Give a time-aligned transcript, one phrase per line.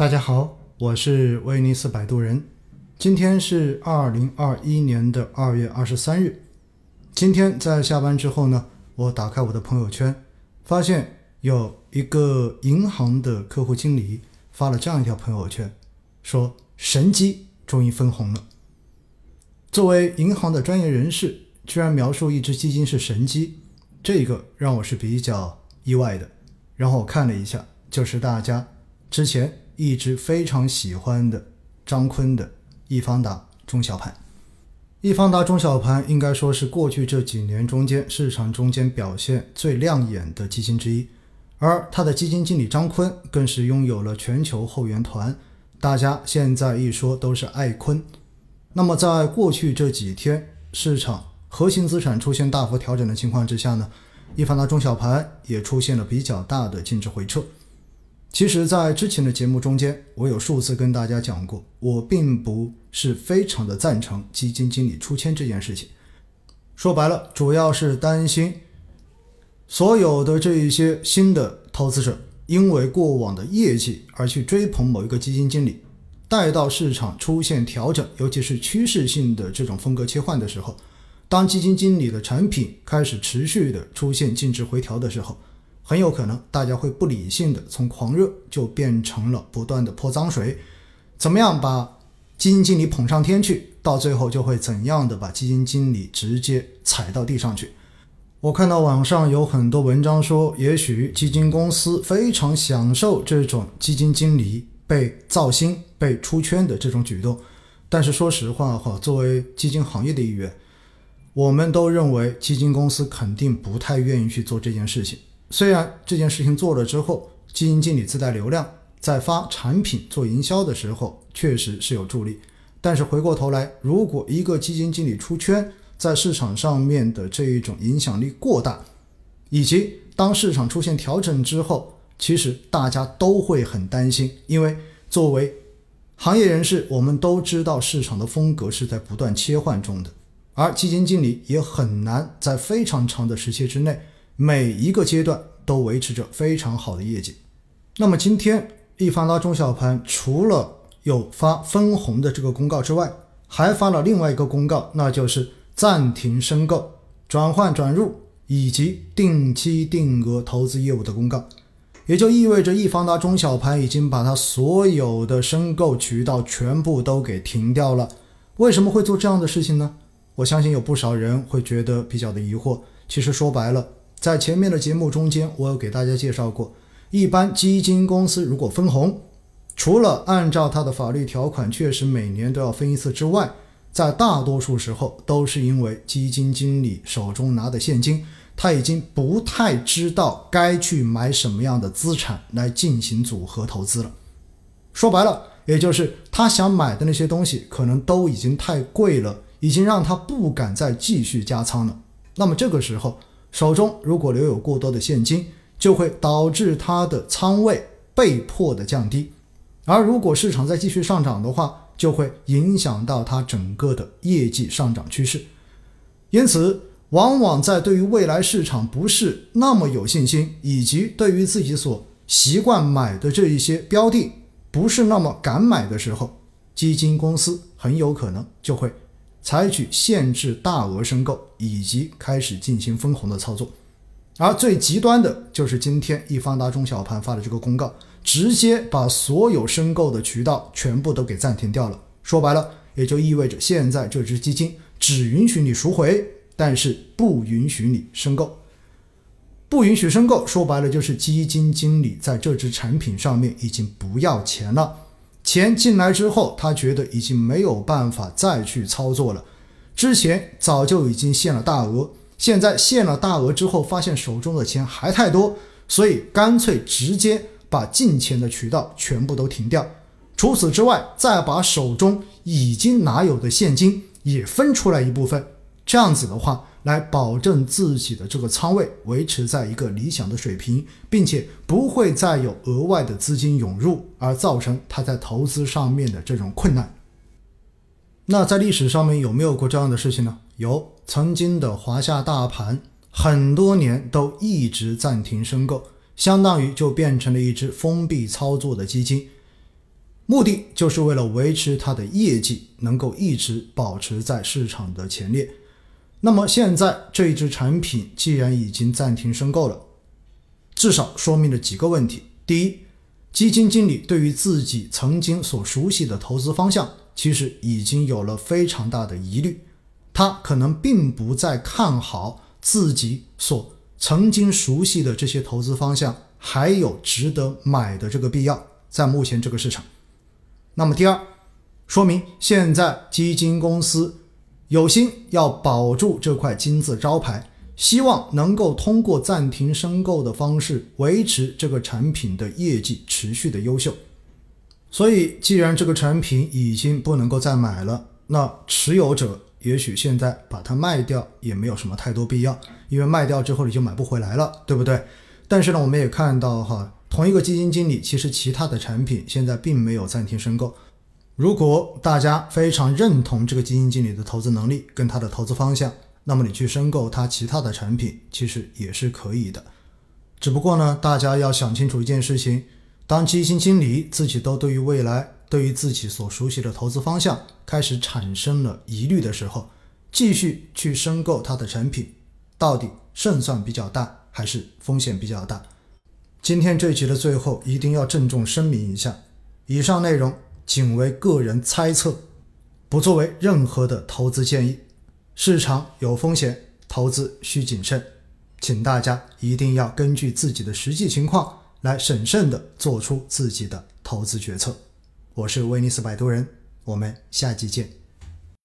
[0.00, 2.42] 大家好，我是威尼斯摆渡人。
[2.98, 6.42] 今天是二零二一年的二月二十三日。
[7.12, 10.24] 今天在下班之后呢，我打开我的朋友圈，
[10.64, 15.70] 发现有一个银行的客户经理发了这样一条朋友圈，
[16.22, 18.44] 说神机终于分红了。
[19.70, 23.60] 作为银行的专业人士，居然描述一只基金是神机，
[24.02, 26.26] 这个让我是比较意外的。
[26.74, 28.66] 然后我看了一下，就是大家
[29.10, 29.59] 之前。
[29.80, 31.42] 一直非常喜欢的
[31.86, 32.52] 张坤的
[32.88, 34.14] 易方达中小盘，
[35.00, 41.08] 易方达中小盘应该说是过去这几年中间市场中间表现最亮眼的基金之一，
[41.56, 45.34] 而他的基金经理张坤更是拥有了全球后援团，
[45.80, 48.04] 大家现在一说都是爱坤。
[48.74, 53.90] 那么在过去这几天市场核心资产出现大幅调整的情况之下呢，
[54.36, 57.42] 易方达中小盘也出现了比较大的净值回撤。
[58.32, 65.88] 其实，在之前的节目中间，我有数次跟大家讲过，我并不是非常的赞成基金经理出签这件事情。
[66.76, 68.54] 说白了，主要是担心
[69.66, 75.80] 所有的这一些新的投资者，因为过往的业绩而去追捧某一个基金经理，
[76.28, 80.76] 待到市场出现调整，尤其是趋势性的这种风格切换的时候，
[81.28, 85.36] 当基金经理的产品开始持续的出现净值回调的时候。
[85.82, 90.58] 很有可能大家会不理性的从狂热就变成了不断的泼脏水，
[91.18, 91.98] 怎么样把
[92.38, 97.72] 基金经理捧上天去，到最后就会怎样的把基金经理直接踩到地上去。
[98.40, 107.38] 我看到网上有很多文章说，也许基金公司非常享受这种基金经理被造星、被出圈的这种举动，
[107.90, 110.50] 但是说实话哈，作为基金行业的一员，
[111.34, 115.18] 我们都认为基金公司肯定不太愿意去做这件事情。
[115.50, 118.66] 虽然这件事情做了之后，基金经理自带流量，
[119.00, 122.38] 在发产品做营销的时候确实是有助力，
[122.80, 128.84] 但是回过头来，如果一个基金经理出圈，在市场上面的这一种影响力过大，
[129.48, 134.76] 以及当市场出现调整之后，其实大家都会很担心，因为
[135.08, 135.52] 作为
[136.14, 140.10] 行业人士，我们都知道市场的风格是在不断切换中的，
[140.54, 144.00] 而基金经理也很难在非常长的时期之内。
[144.42, 147.36] 每一个阶段都维持着非常好的业绩。
[147.98, 153.12] 那么今天易方达中小盘除了有发分红的这个公告之外，
[153.46, 156.90] 还发了另外一个公告，那就是暂停申购、
[157.28, 158.14] 转换转入
[158.46, 161.44] 以及定期定额投资业务的公告。
[162.06, 168.08] 也就意味着易方达中小盘已经把它所有的申购渠道全部都给停掉了。
[168.56, 169.96] 为什么会做这样的事情呢？
[170.36, 172.80] 我相信有不少人会觉得比较的疑惑。
[173.06, 173.86] 其实说白了。
[174.20, 176.74] 在前面的节目中间，我有给大家介绍过，
[177.10, 179.22] 一般基金公司如果分红，
[179.74, 183.50] 除了按照它的法律条款确实每年都要分一次之外，
[183.90, 194.12] 在大多数时候都是因为基金经理手中拿的现金，他已经不太知道该去买什么样的资产来进行组合投资了。
[194.92, 201.98] 说白了，也就是他想买的那些东西可能都已经太贵了，已经让他不敢再继续加仓了。
[202.36, 203.18] 那么这个时候，
[203.50, 205.46] 手中如果留有过多的现金，
[205.78, 209.32] 就会导致他的仓位被迫的降低，
[209.86, 215.42] 而如果市场再继续上涨的话，就会影响到他整个的业绩上涨趋势。
[216.30, 216.80] 因此，
[217.10, 224.32] 往往在对于未来市场不是那么有信心，以及对于自己所习惯买的这一些标的
[224.70, 226.38] 不是那么敢买的时候，
[226.74, 228.92] 基金公司很有可能就会。
[229.42, 233.72] 采取限制大额申购以及开始进行分红的操作，
[234.38, 242.00] 而最极端的就是今天易方达中小盘发的这个公告，直接把所有申购的渠道全部都给暂停掉了。
[242.22, 248.58] 说白了，也就意味着现在这只基金只允许你赎回，但是不允许你申购。
[249.68, 254.96] 不允许申购，说白了就是基金经理在这只产品上面已经不要钱了。
[255.42, 259.44] 钱进来之后，他觉得已经没有办法再去操作了。
[259.96, 265.56] 之前早就已经限了大额，现在限了大额之后，发现手中的钱还太多，
[265.88, 269.86] 所以干脆直接把进钱的渠道全部都停掉。
[270.36, 275.46] 除此之外，再把手中已经拿有的现金也分出来一部分。
[275.84, 276.66] 这样子的话。
[276.84, 286.94] 来保证自己的这个仓位维持在一个理想的水平，并且不会再有额外的资金涌入，而造成他在投资上面的这种困难。
[288.26, 290.38] 那在历史上面有没有过这样的事情呢？
[290.56, 292.80] 有，曾经的华夏大盘
[293.10, 295.82] 很多年都一直暂停申购，
[296.14, 299.28] 相当于就变成了一只封闭操作的基金。
[300.26, 305.50] 目的就是为了维持它的业绩能够一直保持在市场的前列。
[306.22, 309.86] 那么现在这一支产品既然已经暂停申购了，
[310.74, 312.80] 至少说明了几个问题：第一，
[313.32, 319.64] 基金经理对于自己曾经所熟悉的投资方向，其实已经有了非常大的疑虑，
[320.12, 329.84] 他可能并不再看好自己所曾经熟悉的这些投资方向，还有值得买的这个必要，在目前这个市场。
[330.74, 331.18] 那么第二，
[331.86, 334.19] 说明现在基金公司
[334.70, 343.92] 有心要保住这块金字招牌，希望能够通过暂停申购的方式维持这个产品的业绩持续的优秀。
[344.88, 352.56] 所以，既然这个产品已经不能够再买了，那持有者也许现在把它卖掉也没有什么太多必要，
[352.88, 355.02] 因为卖掉之后你就买不回来了，对不对？
[355.48, 356.94] 但是呢，我们也看到哈。
[357.08, 360.72] 同一个基金经理，其实其他的产品现在并没有暂停申购。
[361.40, 365.90] 如果大家非常认同这个基金经理的投资能力跟他的投资方向，
[366.24, 369.64] 那么你去申购他其他的产品，其实也是可以的。
[370.38, 372.64] 只不过呢，大家要想清楚一件事情：
[373.06, 379.70] 当基金经理自己都对于未来、对于自己所熟悉的投资方向开始产生了疑虑的时候，
[380.12, 382.16] 继续去申购他的产品，
[382.58, 385.62] 到底胜算比较大还是风险比较大？
[386.42, 389.20] 今天这集的最后，一定要郑重声明一下：
[389.64, 390.34] 以上内容
[390.70, 392.16] 仅为个人猜测，
[392.88, 394.78] 不作为任何的投资建议。
[395.34, 396.56] 市场有风险，
[396.86, 398.00] 投资需谨慎，
[398.60, 404.76] 请大家一定要根据自己的实际情况来审慎的做出自己的投资决策。
[405.34, 406.46] 我是威尼斯摆渡人，
[406.84, 407.99] 我们下期见。